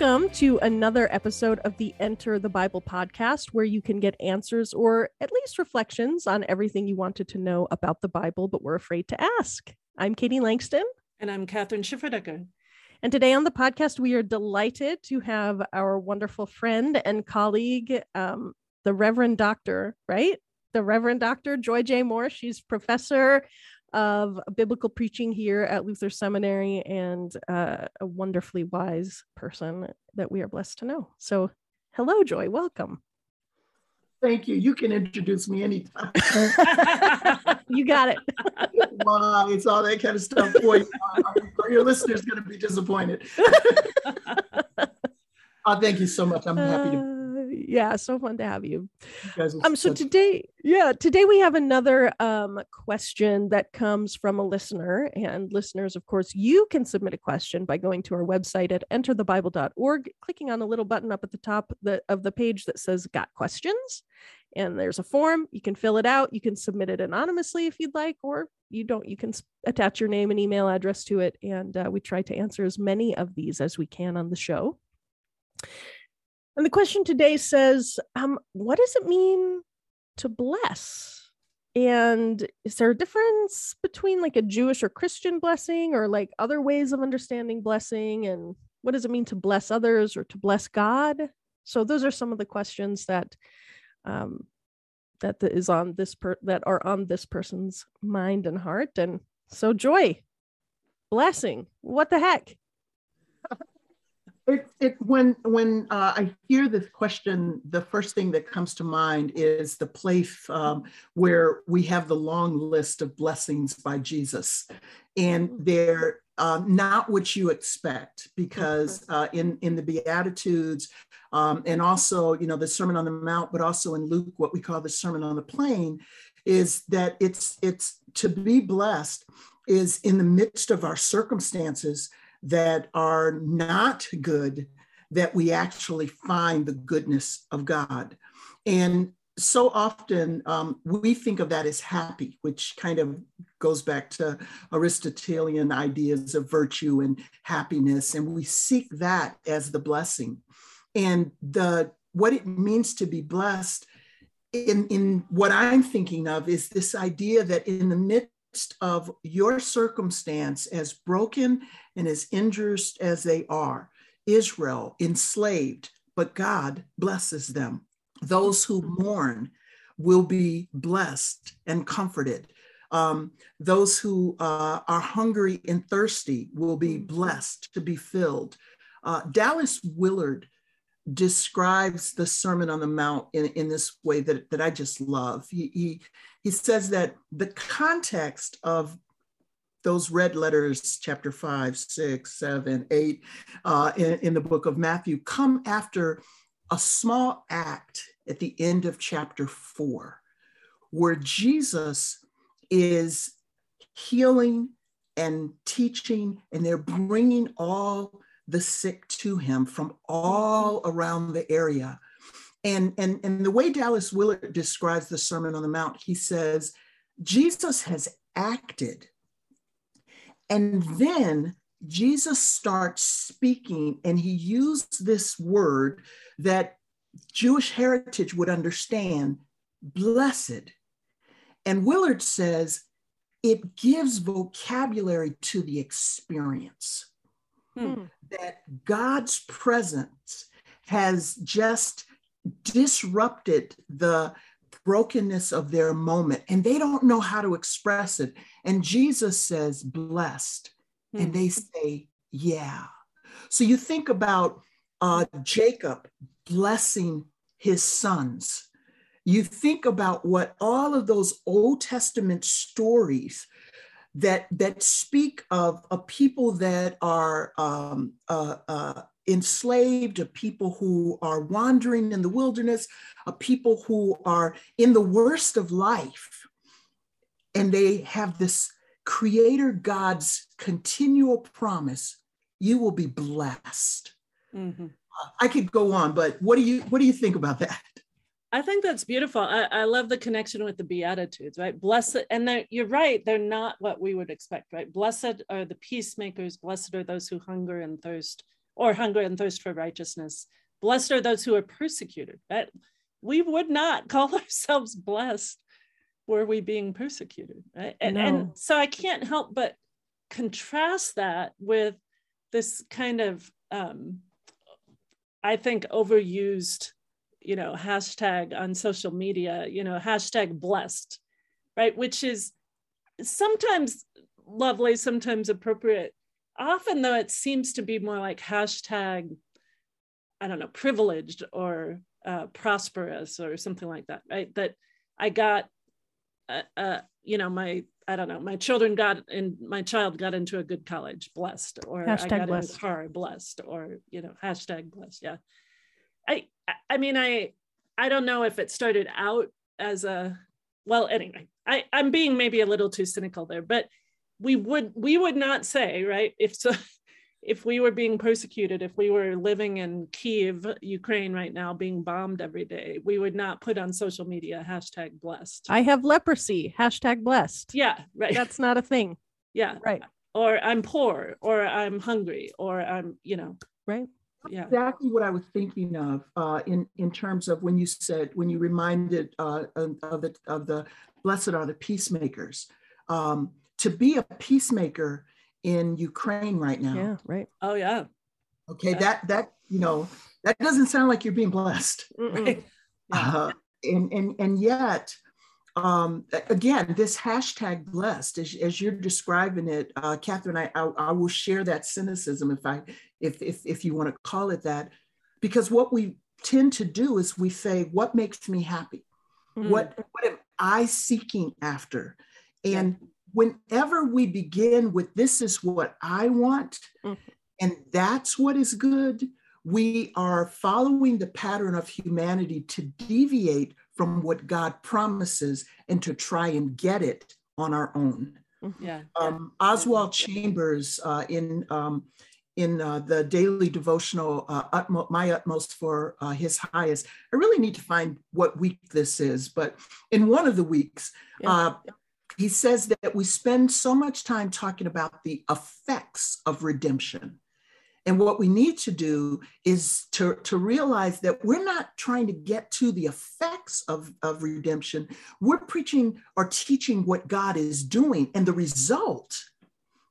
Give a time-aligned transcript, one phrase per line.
[0.00, 4.72] Welcome to another episode of the Enter the Bible podcast, where you can get answers
[4.72, 8.74] or at least reflections on everything you wanted to know about the Bible but were
[8.74, 9.74] afraid to ask.
[9.98, 10.84] I'm Katie Langston.
[11.18, 12.46] And I'm Kathryn Schifferdecker.
[13.02, 18.00] And today on the podcast, we are delighted to have our wonderful friend and colleague,
[18.14, 18.54] um,
[18.86, 20.38] the Reverend Doctor, right?
[20.72, 22.04] The Reverend Doctor Joy J.
[22.04, 22.30] Moore.
[22.30, 23.44] She's professor
[23.92, 30.40] of biblical preaching here at Luther Seminary and uh, a wonderfully wise person that we
[30.42, 31.08] are blessed to know.
[31.18, 31.50] So,
[31.92, 32.48] hello, Joy.
[32.50, 33.02] Welcome.
[34.22, 34.56] Thank you.
[34.56, 36.12] You can introduce me anytime.
[37.68, 38.18] you got it.
[39.04, 40.52] wow, it's all that kind of stuff.
[40.60, 41.22] Boy, uh,
[41.70, 43.26] your listeners going to be disappointed.
[45.64, 46.46] oh, thank you so much.
[46.46, 47.19] I'm happy to.
[47.70, 48.88] Yeah, so fun to have you.
[49.36, 54.44] you um, so today, yeah, today we have another um question that comes from a
[54.44, 58.72] listener, and listeners, of course, you can submit a question by going to our website
[58.72, 62.64] at enterthebible.org, clicking on the little button up at the top the, of the page
[62.64, 64.02] that says "Got Questions,"
[64.56, 65.46] and there's a form.
[65.52, 66.32] You can fill it out.
[66.32, 69.08] You can submit it anonymously if you'd like, or you don't.
[69.08, 69.32] You can
[69.64, 72.80] attach your name and email address to it, and uh, we try to answer as
[72.80, 74.76] many of these as we can on the show.
[76.56, 79.62] And the question today says, um, what does it mean
[80.18, 81.30] to bless?
[81.76, 86.60] And is there a difference between like a Jewish or Christian blessing or like other
[86.60, 88.26] ways of understanding blessing?
[88.26, 91.16] And what does it mean to bless others or to bless God?
[91.64, 93.36] So those are some of the questions that
[94.04, 94.46] um,
[95.20, 98.98] that is on this per that are on this person's mind and heart.
[98.98, 100.20] And so joy,
[101.10, 102.56] blessing, what the heck?
[104.50, 108.84] It, it when when uh, I hear this question, the first thing that comes to
[108.84, 110.84] mind is the place um,
[111.14, 114.68] where we have the long list of blessings by Jesus,
[115.16, 115.64] and mm-hmm.
[115.64, 119.12] they're uh, not what you expect because mm-hmm.
[119.12, 120.88] uh, in in the Beatitudes,
[121.32, 124.52] um, and also you know the Sermon on the Mount, but also in Luke, what
[124.52, 126.00] we call the Sermon on the Plain,
[126.44, 129.24] is that it's it's to be blessed
[129.68, 132.10] is in the midst of our circumstances
[132.42, 134.66] that are not good
[135.10, 138.16] that we actually find the goodness of God.
[138.64, 143.18] And so often um, we think of that as happy, which kind of
[143.58, 144.38] goes back to
[144.72, 150.38] Aristotelian ideas of virtue and happiness, and we seek that as the blessing.
[150.94, 153.86] And the what it means to be blessed
[154.52, 158.30] in, in what I'm thinking of is this idea that in the midst
[158.80, 161.62] of your circumstance, as broken
[161.96, 163.90] and as injured as they are,
[164.26, 167.86] Israel enslaved, but God blesses them.
[168.22, 169.50] Those who mourn
[169.98, 172.52] will be blessed and comforted.
[172.90, 178.56] Um, those who uh, are hungry and thirsty will be blessed to be filled.
[179.04, 180.48] Uh, Dallas Willard
[181.14, 185.46] describes the Sermon on the Mount in, in this way that, that I just love.
[185.50, 186.00] He, he,
[186.42, 188.96] he says that the context of
[189.82, 193.22] those red letters, chapter five, six, seven, eight,
[193.64, 196.22] uh, in, in the book of Matthew, come after
[196.70, 200.20] a small act at the end of chapter four,
[200.90, 202.18] where Jesus
[202.70, 203.32] is
[203.94, 204.70] healing
[205.16, 209.96] and teaching, and they're bringing all the sick to him from mm-hmm.
[210.08, 211.98] all around the area.
[212.62, 216.72] And, and, and the way Dallas Willard describes the Sermon on the Mount, he says,
[217.22, 219.06] Jesus has acted.
[220.50, 221.56] And then
[221.86, 226.02] Jesus starts speaking, and he used this word
[226.38, 226.76] that
[227.32, 229.38] Jewish heritage would understand
[229.82, 230.72] blessed.
[231.64, 232.82] And Willard says
[233.42, 237.09] it gives vocabulary to the experience.
[237.76, 238.04] Hmm.
[238.30, 240.46] That God's presence
[240.86, 242.04] has just
[242.64, 244.34] disrupted the
[244.84, 248.34] brokenness of their moment and they don't know how to express it.
[248.64, 250.70] And Jesus says, blessed.
[251.12, 251.20] Hmm.
[251.20, 252.84] And they say, yeah.
[253.48, 254.62] So you think about
[255.00, 256.08] uh, Jacob
[256.46, 257.24] blessing
[257.58, 258.68] his sons.
[259.24, 263.46] You think about what all of those Old Testament stories
[264.14, 271.18] that that speak of a people that are um, uh, uh, enslaved, a people who
[271.22, 272.88] are wandering in the wilderness,
[273.26, 276.46] a people who are in the worst of life,
[277.54, 278.70] and they have this
[279.04, 282.16] Creator God's continual promise:
[282.58, 284.12] you will be blessed.
[284.54, 284.86] Mm-hmm.
[285.40, 287.80] I could go on, but what do you what do you think about that?
[288.52, 289.42] I think that's beautiful.
[289.42, 291.78] I, I love the connection with the Beatitudes, right?
[291.78, 294.92] Blessed, and you're right, they're not what we would expect, right?
[294.92, 298.42] Blessed are the peacemakers, blessed are those who hunger and thirst
[298.74, 300.46] or hunger and thirst for righteousness.
[300.82, 302.40] Blessed are those who are persecuted.
[302.50, 302.68] Right?
[303.22, 305.58] We would not call ourselves blessed
[306.26, 307.62] were we being persecuted.
[307.76, 307.96] Right?
[308.00, 308.20] And, no.
[308.20, 309.74] and so I can't help but
[310.30, 311.94] contrast that with
[312.52, 314.20] this kind of, um,
[315.42, 316.90] I think, overused,
[317.40, 321.18] you know, hashtag on social media, you know, hashtag blessed,
[321.76, 321.96] right?
[321.96, 322.52] Which is
[323.22, 324.04] sometimes
[324.46, 326.14] lovely, sometimes appropriate.
[326.58, 329.36] Often, though, it seems to be more like hashtag,
[330.40, 334.54] I don't know, privileged or uh, prosperous or something like that, right?
[334.54, 334.74] That
[335.18, 335.68] I got,
[336.48, 340.34] uh, uh, you know, my I don't know, my children got in, my child got
[340.34, 342.70] into a good college, blessed, or hashtag I got blessed.
[342.70, 345.22] in a car, blessed, or you know, hashtag blessed.
[345.22, 345.36] Yeah,
[346.30, 346.46] I
[346.88, 347.52] I mean, I
[347.98, 349.48] I don't know if it started out
[349.78, 350.38] as a
[350.86, 351.08] well.
[351.08, 353.86] Anyway, I I'm being maybe a little too cynical there, but
[354.40, 356.72] we would we would not say right if so
[357.42, 362.02] if we were being persecuted, if we were living in Kiev, Ukraine right now, being
[362.02, 365.66] bombed every day, we would not put on social media hashtag blessed.
[365.70, 367.74] I have leprosy, hashtag blessed.
[367.74, 368.34] Yeah, right.
[368.34, 369.16] That's not a thing.
[369.52, 369.78] Yeah.
[369.84, 370.00] Right.
[370.32, 373.56] Or I'm poor, or I'm hungry, or I'm, you know.
[373.84, 374.06] Right.
[374.48, 374.64] Yeah.
[374.64, 378.48] Exactly what I was thinking of uh, in in terms of when you said when
[378.48, 380.86] you reminded uh, of the of the
[381.22, 382.66] blessed are the peacemakers.
[383.08, 385.24] Um, to be a peacemaker
[385.62, 386.94] in Ukraine right now.
[386.94, 387.48] Yeah, right.
[387.60, 388.04] Oh yeah.
[388.70, 388.98] Okay, yeah.
[388.98, 390.08] that that you know
[390.44, 392.62] that doesn't sound like you're being blessed, right?
[393.12, 393.32] Yeah.
[393.34, 393.52] Uh,
[393.84, 395.14] and and and yet,
[395.76, 401.12] um, again, this hashtag blessed, as, as you're describing it, uh, Kathryn, I, I, I
[401.12, 402.82] will share that cynicism if I
[403.20, 404.90] if if if you want to call it that,
[405.40, 409.04] because what we tend to do is we say, what makes me happy?
[409.56, 409.70] Mm-hmm.
[409.70, 412.16] What what am I seeking after?
[412.64, 412.96] And
[413.32, 417.20] whenever we begin with this is what I want, mm-hmm.
[417.60, 419.22] and that's what is good,
[419.64, 426.14] we are following the pattern of humanity to deviate from what God promises and to
[426.14, 428.38] try and get it on our own.
[428.64, 428.82] Mm-hmm.
[428.82, 429.02] Yeah.
[429.20, 432.04] Um, Oswald Chambers uh, in um,
[432.56, 437.08] in uh, the daily devotional, uh, utmo- my utmost for uh, his highest.
[437.30, 439.76] I really need to find what week this is, but
[440.10, 441.12] in one of the weeks,
[441.42, 441.50] yeah.
[441.50, 441.74] Uh,
[442.38, 447.39] he says that we spend so much time talking about the effects of redemption.
[448.10, 452.32] And what we need to do is to, to realize that we're not trying to
[452.32, 455.06] get to the effects of, of redemption.
[455.40, 458.28] We're preaching or teaching what God is doing.
[458.34, 459.38] And the result,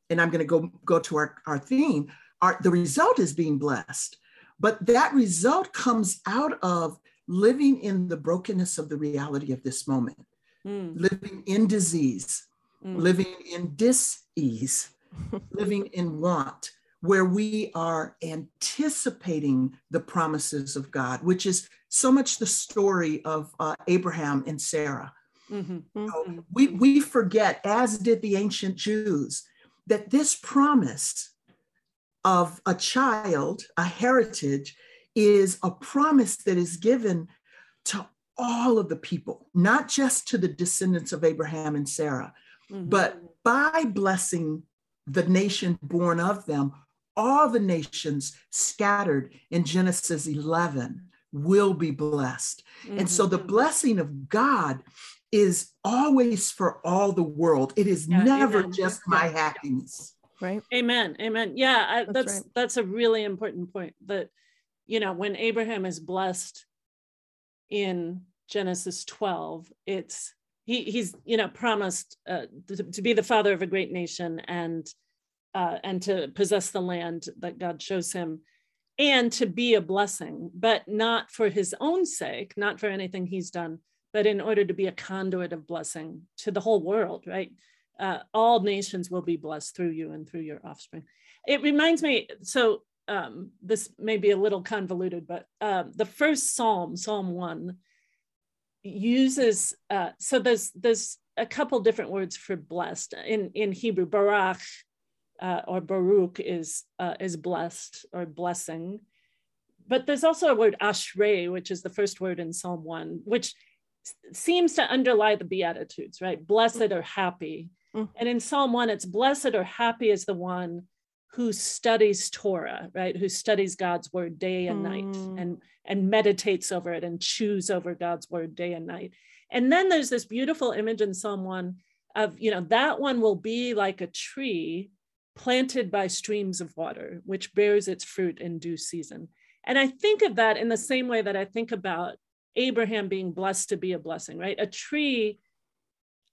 [0.09, 2.09] and I'm going to go, go to our, our theme,
[2.41, 4.15] our, the result is being blessed.
[4.61, 6.97] But that result comes out of
[7.27, 10.25] living in the brokenness of the reality of this moment
[10.65, 10.91] mm.
[10.95, 12.47] living in disease,
[12.85, 12.95] mm.
[12.97, 14.89] living in dis-ease,
[15.51, 22.37] living in want, where we are anticipating the promises of God, which is so much
[22.37, 25.13] the story of uh, Abraham and Sarah.
[25.49, 25.79] Mm-hmm.
[25.97, 26.39] Mm-hmm.
[26.51, 29.43] we, we forget, as did the ancient Jews,
[29.87, 31.31] that this promise
[32.23, 34.77] of a child, a heritage,
[35.15, 37.27] is a promise that is given
[37.85, 38.07] to
[38.37, 42.33] all of the people, not just to the descendants of Abraham and Sarah,
[42.71, 42.87] mm-hmm.
[42.87, 44.63] but by blessing
[45.07, 46.73] the nation born of them,
[47.19, 51.01] all the nations scattered in Genesis 11
[51.33, 52.63] will be blessed.
[52.85, 52.99] Mm-hmm.
[52.99, 53.47] And so the mm-hmm.
[53.47, 54.81] blessing of God
[55.31, 57.73] is always for all the world.
[57.75, 58.71] It is yeah, never amen.
[58.71, 60.15] just my happiness.
[60.41, 60.63] Right.
[60.73, 61.17] Amen.
[61.19, 61.53] Amen.
[61.57, 62.51] Yeah, I, that's that's, right.
[62.55, 64.29] that's a really important point that
[64.87, 66.65] you know when Abraham is blessed
[67.69, 70.33] in Genesis 12, it's
[70.65, 74.39] he, he's you know promised uh, to, to, be the father of a great nation
[74.47, 74.87] and
[75.53, 78.41] uh, and to possess the land that God shows him
[78.97, 83.49] and to be a blessing, but not for his own sake, not for anything he's
[83.49, 83.79] done,
[84.11, 87.51] but in order to be a conduit of blessing to the whole world, right?
[87.99, 91.03] Uh, all nations will be blessed through you and through your offspring.
[91.47, 96.55] It reminds me, so um, this may be a little convoluted, but uh, the first
[96.55, 97.75] Psalm, Psalm 1,
[98.83, 104.05] uses uh, so there's there's a couple different words for blessed in in Hebrew.
[104.05, 104.59] Barak
[105.41, 108.99] uh, or Baruch is uh, is blessed or blessing,
[109.87, 113.55] but there's also a word ashrei, which is the first word in Psalm one, which
[114.33, 116.45] seems to underlie the beatitudes, right?
[116.45, 117.69] Blessed or happy.
[117.95, 118.11] Mm-hmm.
[118.15, 120.83] And in Psalm one, it's blessed or happy is the one
[121.33, 123.15] who studies Torah, right?
[123.15, 125.41] Who studies God's word day and night mm.
[125.41, 129.13] and and meditates over it and chews over God's word day and night.
[129.51, 131.75] And then there's this beautiful image in Psalm 1
[132.15, 134.91] of, you know, that one will be like a tree
[135.35, 139.29] planted by streams of water, which bears its fruit in due season.
[139.65, 142.15] And I think of that in the same way that I think about
[142.55, 144.57] Abraham being blessed to be a blessing, right?
[144.59, 145.39] A tree,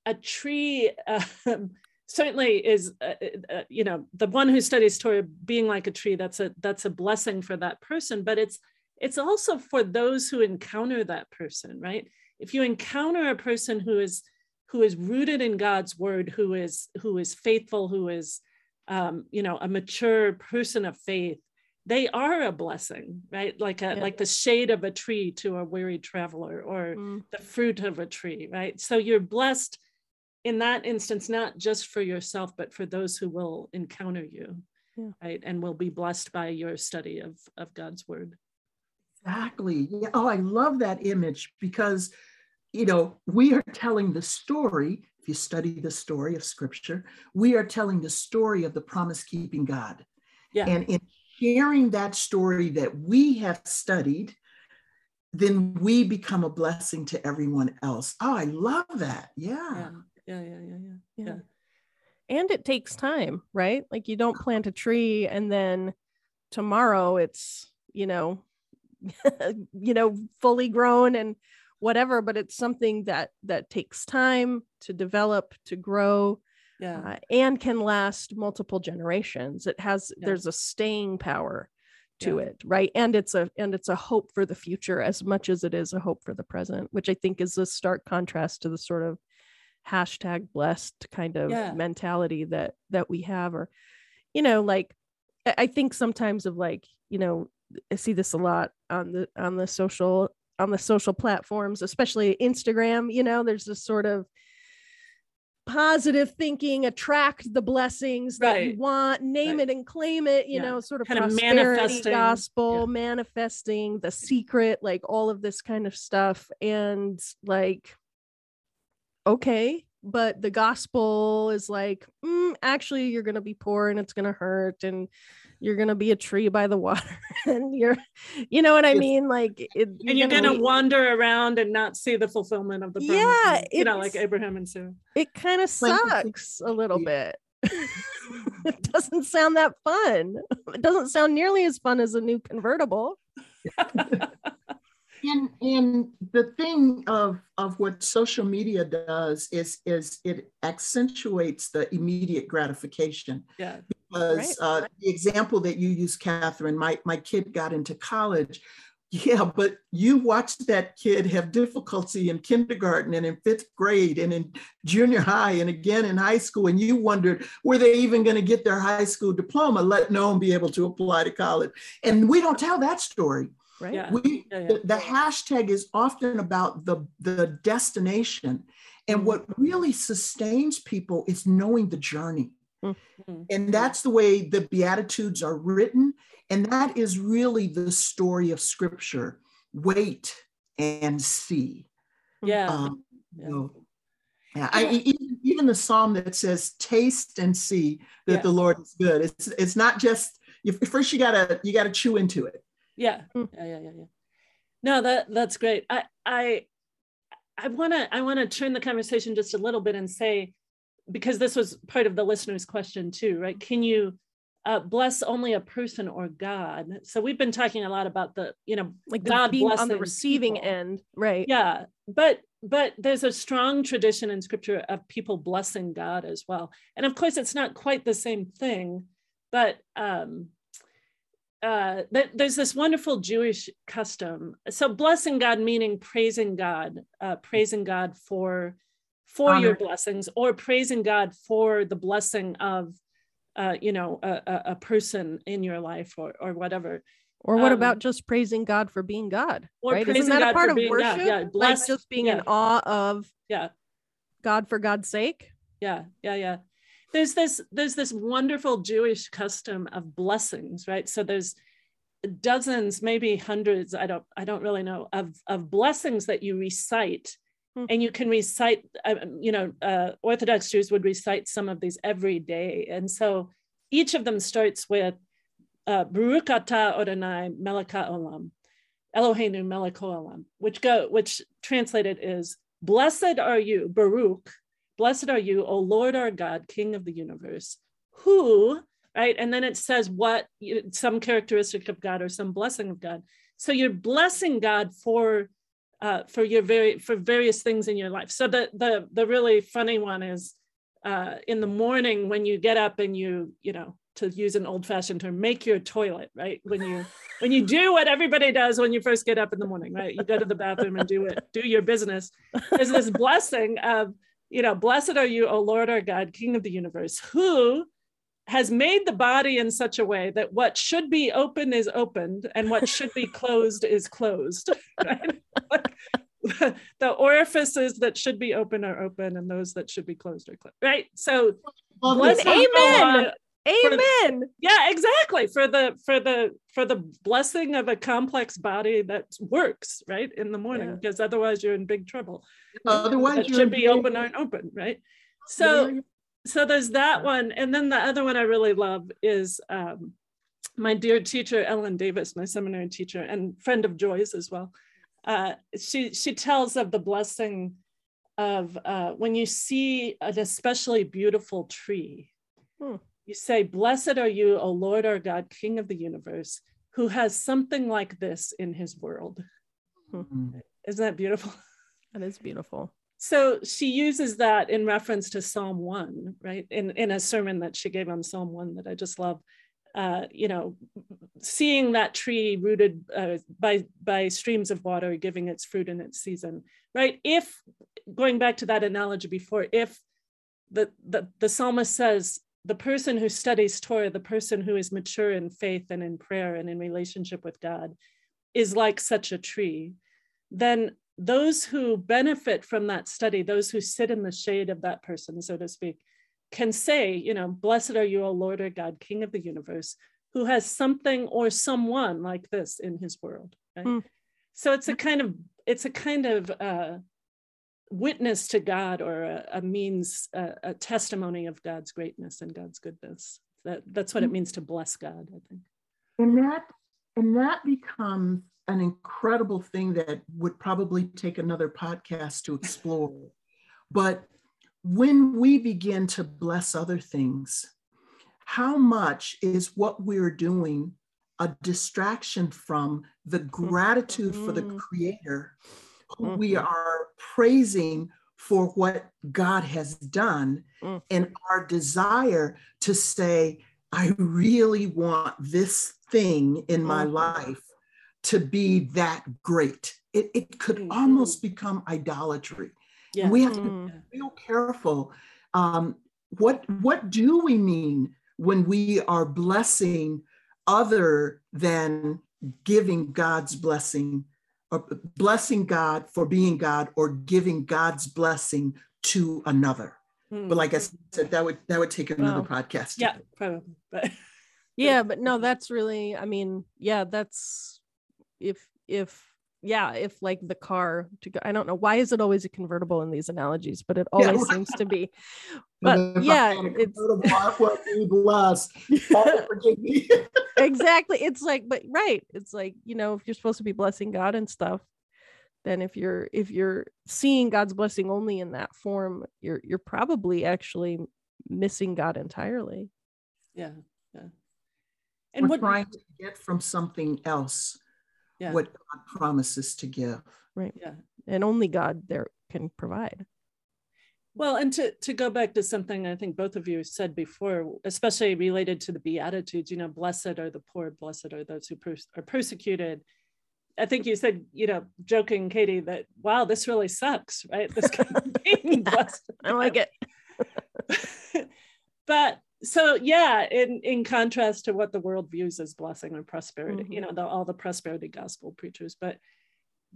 [0.04, 0.90] a tree
[1.46, 1.70] um,
[2.06, 5.92] certainly is, uh, uh, uh, you know, the one who studies Torah being like a
[5.92, 6.16] tree.
[6.16, 8.58] That's a that's a blessing for that person, but it's
[8.98, 12.08] it's also for those who encounter that person, right?
[12.38, 14.22] If you encounter a person who is
[14.70, 18.40] who is rooted in God's word, who is who is faithful, who is
[18.88, 21.38] um, you know a mature person of faith,
[21.86, 23.58] they are a blessing, right?
[23.60, 24.02] Like a yeah.
[24.02, 27.22] like the shade of a tree to a weary traveler, or mm.
[27.30, 28.78] the fruit of a tree, right?
[28.80, 29.78] So you're blessed
[30.44, 34.56] in that instance, not just for yourself, but for those who will encounter you,
[34.96, 35.10] yeah.
[35.22, 35.42] right?
[35.44, 38.36] And will be blessed by your study of of God's word.
[39.24, 39.88] Exactly.
[39.90, 40.10] Yeah.
[40.14, 42.12] Oh, I love that image because,
[42.72, 45.08] you know, we are telling the story.
[45.26, 47.04] If you study the story of scripture,
[47.34, 50.06] we are telling the story of the promise keeping God.
[50.52, 50.68] Yeah.
[50.68, 51.00] And in
[51.40, 54.36] sharing that story that we have studied,
[55.32, 58.14] then we become a blessing to everyone else.
[58.22, 59.30] Oh, I love that.
[59.36, 59.56] Yeah.
[59.74, 59.90] Yeah.
[60.28, 60.42] Yeah.
[60.42, 60.60] Yeah.
[60.60, 60.76] Yeah.
[61.16, 61.24] Yeah.
[61.24, 61.36] yeah.
[62.28, 63.82] And it takes time, right?
[63.90, 65.92] Like you don't plant a tree and then
[66.52, 68.44] tomorrow it's, you know,
[69.72, 71.34] you know fully grown and
[71.80, 76.38] whatever but it's something that that takes time to develop to grow
[76.78, 76.98] yeah.
[76.98, 80.26] Uh, and can last multiple generations it has yeah.
[80.26, 81.70] there's a staying power
[82.20, 82.44] to yeah.
[82.44, 85.64] it right and it's a and it's a hope for the future as much as
[85.64, 88.68] it is a hope for the present which i think is a stark contrast to
[88.68, 89.18] the sort of
[89.88, 91.72] hashtag blessed kind of yeah.
[91.72, 93.70] mentality that that we have or
[94.34, 94.94] you know like
[95.58, 97.48] i think sometimes of like you know
[97.90, 102.36] I see this a lot on the on the social on the social platforms, especially
[102.40, 103.12] Instagram.
[103.12, 104.26] You know, there's this sort of
[105.66, 108.70] positive thinking, attract the blessings that right.
[108.72, 109.68] you want, name right.
[109.68, 110.62] it and claim it, you yeah.
[110.62, 112.86] know, sort of kind prosperity of gospel, yeah.
[112.86, 116.48] manifesting the secret, like all of this kind of stuff.
[116.60, 117.96] And like,
[119.26, 124.12] okay, but the gospel is like, mm, actually, you're going to be poor and it's
[124.12, 124.84] going to hurt.
[124.84, 125.08] And
[125.66, 127.96] you're gonna be a tree by the water and you're
[128.48, 129.28] you know what i mean?
[129.28, 132.94] Like it, you're and you're gonna, gonna wander around and not see the fulfillment of
[132.94, 134.94] the promise yeah you know like abraham and sarah.
[135.16, 137.36] It kind of sucks a little bit.
[138.64, 140.34] It doesn't sound that fun.
[140.74, 143.18] It doesn't sound nearly as fun as a new convertible.
[143.78, 151.92] And and the thing of of what social media does is is it accentuates the
[151.94, 153.44] immediate gratification.
[153.58, 153.76] Yeah
[154.10, 154.56] because right.
[154.60, 158.60] uh, the example that you use kathryn my my kid got into college
[159.10, 164.32] yeah but you watched that kid have difficulty in kindergarten and in fifth grade and
[164.32, 164.52] in
[164.84, 168.42] junior high and again in high school and you wondered were they even going to
[168.42, 171.70] get their high school diploma let alone be able to apply to college
[172.02, 173.48] and we don't tell that story
[173.80, 174.10] right yeah.
[174.10, 174.66] we yeah, yeah.
[174.66, 178.64] The, the, hashtag is often about the the destination
[179.08, 179.26] and mm-hmm.
[179.26, 182.50] what really sustains people is knowing the journey
[182.84, 183.42] mm-hmm.
[183.50, 186.14] and that's the way the beatitudes are written
[186.50, 189.40] and that is really the story of scripture
[189.72, 190.34] wait
[190.78, 191.86] and see
[192.42, 193.04] yeah, um,
[193.36, 193.44] yeah.
[193.44, 193.70] You know,
[194.54, 198.42] yeah, I, even, even the psalm that says "taste and see that yeah.
[198.42, 202.16] the Lord is good." It's it's not just you, first you gotta you gotta chew
[202.16, 202.62] into it.
[202.96, 203.22] Yeah.
[203.34, 203.44] Hmm.
[203.54, 204.04] Yeah, yeah, yeah, yeah.
[204.82, 205.84] No, that that's great.
[205.90, 206.66] I I
[207.58, 210.54] I want to I want to turn the conversation just a little bit and say
[211.10, 213.58] because this was part of the listener's question too, right?
[213.58, 214.18] Can you
[214.64, 216.88] uh, bless only a person or God?
[217.04, 219.98] So we've been talking a lot about the, you know, like God being on the
[219.98, 220.68] receiving people.
[220.68, 221.46] end, right?
[221.48, 226.72] Yeah, but but there's a strong tradition in Scripture of people blessing God as well,
[226.96, 229.04] and of course it's not quite the same thing,
[229.52, 230.48] but um,
[231.62, 232.02] uh,
[232.34, 234.56] there's this wonderful Jewish custom.
[234.70, 238.76] So blessing God meaning praising God, uh, praising God for
[239.26, 239.66] for Honor.
[239.66, 242.94] your blessings, or praising God for the blessing of,
[243.56, 247.02] uh, you know, a, a, person in your life, or or whatever.
[247.40, 249.68] Or what um, about just praising God for being God?
[249.82, 250.08] Or right?
[250.08, 251.18] Isn't that God a part of worship?
[251.18, 251.26] God.
[251.26, 252.38] Yeah, bless, like just being yeah.
[252.38, 253.68] in awe of yeah
[254.42, 255.50] God for God's sake.
[255.80, 256.56] Yeah, yeah, yeah
[257.16, 261.08] there's this there's this wonderful Jewish custom of blessings, right?
[261.08, 261.54] So there's
[262.40, 267.36] dozens, maybe hundreds, I don't I don't really know of of blessings that you recite.
[267.76, 267.84] Hmm.
[267.90, 271.98] And you can recite, uh, you know, uh, Orthodox Jews would recite some of these
[272.02, 272.88] every day.
[272.90, 273.50] And so
[273.90, 275.14] each of them starts with
[275.86, 278.50] uh, Baruch atah Adonai melech olam,
[279.14, 284.50] Eloheinu melech olam, which go which translated is Blessed are you, Baruch,
[284.98, 287.76] Blessed are you, O Lord our God, King of the universe,
[288.22, 288.80] who,
[289.14, 289.36] right?
[289.38, 290.46] And then it says what
[290.92, 293.22] some characteristic of God or some blessing of God.
[293.58, 295.48] So you're blessing God for
[296.00, 298.30] uh, for your very for various things in your life.
[298.30, 300.54] So the the the really funny one is
[301.04, 304.66] uh, in the morning when you get up and you you know to use an
[304.66, 306.60] old fashioned term make your toilet right?
[306.64, 307.04] When you
[307.40, 310.14] when you do what everybody does when you first get up in the morning right?
[310.14, 312.30] You go to the bathroom and do it do your business.
[312.70, 314.14] There's this blessing of
[314.50, 317.84] you know blessed are you o lord our god king of the universe who
[318.48, 322.50] has made the body in such a way that what should be open is opened
[322.54, 324.70] and what should be closed is closed
[325.04, 325.42] right?
[327.00, 330.56] the orifices that should be open are open and those that should be closed are
[330.56, 331.06] closed right?
[331.16, 331.54] So
[332.00, 333.32] well, amen.
[333.66, 334.40] amen.
[334.40, 335.48] The, yeah exactly.
[335.48, 340.52] For the for the for the blessing of a complex body that works right in
[340.52, 340.94] the morning yeah.
[340.94, 342.44] because otherwise you're in big trouble.
[342.86, 345.00] Otherwise it should be open aren't open right?
[345.48, 346.00] So
[346.48, 347.52] so there's that one.
[347.52, 350.12] And then the other one i really love is um,
[350.76, 354.72] my dear teacher ellen davis my seminary teacher and friend of joy's as well.
[355.24, 357.74] Uh, she she tells of the blessing
[358.38, 362.30] of uh, when you see an especially beautiful tree
[362.80, 362.96] hmm.
[363.24, 366.60] you say blessed are you o lord our god king of the universe
[366.90, 369.42] who has something like this in his world.
[370.12, 370.48] Hmm.
[370.86, 371.52] isn't that beautiful?
[372.12, 377.10] That is beautiful so she uses that in reference to psalm 1 right in, in
[377.10, 379.40] a sermon that she gave on psalm 1 that i just love
[379.96, 380.76] uh, you know,
[381.40, 386.20] seeing that tree rooted uh, by by streams of water, giving its fruit in its
[386.20, 386.62] season,
[386.94, 387.18] right?
[387.24, 387.62] If
[388.14, 389.98] going back to that analogy before, if
[390.70, 395.32] the the, the psalmist says the person who studies Torah, the person who is mature
[395.32, 397.96] in faith and in prayer and in relationship with God,
[398.52, 399.94] is like such a tree,
[400.50, 405.02] then those who benefit from that study, those who sit in the shade of that
[405.02, 405.98] person, so to speak,
[406.50, 409.96] can say, you know, blessed are you, O Lord our God, King of the universe,
[410.34, 413.56] who has something or someone like this in his world.
[413.74, 413.86] Right?
[413.86, 414.04] Mm.
[414.54, 415.34] So it's a kind of
[415.66, 416.98] it's a kind of uh,
[417.90, 422.78] witness to God or a, a means a, a, testimony of God's greatness and God's
[422.78, 423.40] goodness.
[423.64, 424.34] That that's what it hmm.
[424.34, 425.28] means to bless God.
[425.28, 425.62] I think.
[426.18, 426.62] And that
[427.16, 433.12] and that becomes an incredible thing that would probably take another podcast to explore.
[433.90, 434.24] but
[434.82, 437.74] when we begin to bless other things,
[438.44, 440.92] how much is what we're doing
[441.38, 444.46] a distraction from the gratitude mm-hmm.
[444.46, 444.78] for the mm-hmm.
[444.78, 445.52] Creator,
[446.16, 446.38] who mm-hmm.
[446.38, 450.98] we are praising for what God has done, mm-hmm.
[451.10, 453.58] and our desire to say,
[453.92, 457.14] I really want this thing in my mm-hmm.
[457.14, 457.65] life
[458.26, 459.94] to be that great.
[460.12, 460.92] It, it could mm-hmm.
[460.92, 462.70] almost become idolatry.
[463.14, 463.30] Yeah.
[463.30, 463.86] We have to mm.
[464.10, 465.12] be real careful.
[465.54, 465.96] Um,
[466.30, 470.22] what what do we mean when we are blessing
[470.66, 472.20] other than
[472.64, 474.24] giving God's blessing,
[474.70, 474.84] or
[475.16, 479.94] blessing God for being God, or giving God's blessing to another?
[480.32, 480.48] Mm.
[480.48, 480.80] But like I
[481.12, 482.96] said, that would that would take another well, podcast.
[482.98, 483.76] Yeah, probably.
[483.92, 484.10] But
[484.76, 486.16] yeah, but no, that's really.
[486.16, 487.80] I mean, yeah, that's
[488.40, 489.22] if if
[489.62, 492.48] yeah, if like the car to go, I don't know why is it always a
[492.48, 494.54] convertible in these analogies, but it always yeah.
[494.54, 495.10] seems to be.
[495.82, 496.98] But yeah, it's
[500.56, 501.18] exactly.
[501.18, 504.34] It's like, but right, it's like you know, if you're supposed to be blessing God
[504.34, 504.80] and stuff,
[505.66, 510.46] then if you're if you're seeing God's blessing only in that form, you're you're probably
[510.46, 510.98] actually
[511.46, 512.88] missing God entirely.
[513.54, 513.72] Yeah,
[514.14, 514.28] yeah.
[515.34, 517.78] And We're what trying to get from something else
[518.38, 518.52] yeah.
[518.52, 520.22] what God promises to give.
[520.54, 520.74] Right.
[520.80, 520.94] Yeah.
[521.26, 523.26] And only God there can provide.
[524.34, 527.72] Well, and to, to go back to something I think both of you said before,
[527.84, 531.76] especially related to the Beatitudes, you know, blessed are the poor, blessed are those who
[531.76, 533.00] per- are persecuted.
[533.78, 537.74] I think you said, you know, joking, Katie, that wow, this really sucks, right?
[537.74, 539.30] This kind of being blessed.
[539.42, 541.48] I like it.
[542.06, 546.82] but so yeah in in contrast to what the world views as blessing and prosperity
[546.82, 546.92] mm-hmm.
[546.92, 549.18] you know the, all the prosperity gospel preachers but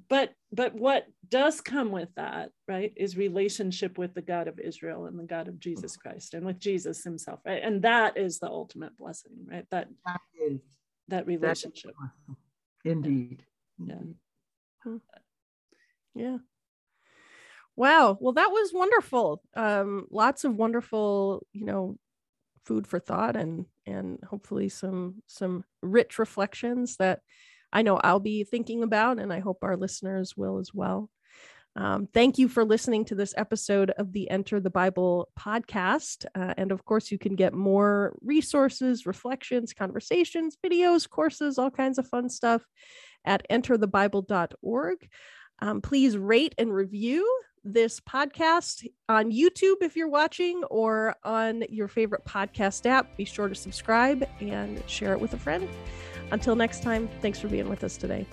[0.08, 5.06] but but what does come with that right is relationship with the god of israel
[5.06, 7.62] and the god of jesus christ and with jesus himself right?
[7.62, 9.66] And that is the ultimate blessing right?
[9.70, 10.60] That that, is,
[11.08, 11.94] that relationship.
[12.84, 13.44] indeed.
[13.78, 13.94] Yeah.
[16.14, 16.38] Yeah.
[17.76, 18.18] Wow.
[18.20, 19.42] Well that was wonderful.
[19.54, 21.96] Um lots of wonderful you know
[22.70, 27.18] food for thought and and hopefully some some rich reflections that
[27.72, 31.10] I know I'll be thinking about and I hope our listeners will as well.
[31.74, 36.26] Um, thank you for listening to this episode of the Enter the Bible podcast.
[36.32, 41.98] Uh, and of course, you can get more resources, reflections, conversations, videos, courses, all kinds
[41.98, 42.64] of fun stuff
[43.24, 45.08] at enterthebible.org.
[45.60, 47.28] Um, please rate and review
[47.64, 53.16] this podcast on YouTube if you're watching or on your favorite podcast app.
[53.16, 55.68] Be sure to subscribe and share it with a friend.
[56.30, 58.26] Until next time, thanks for being with us today.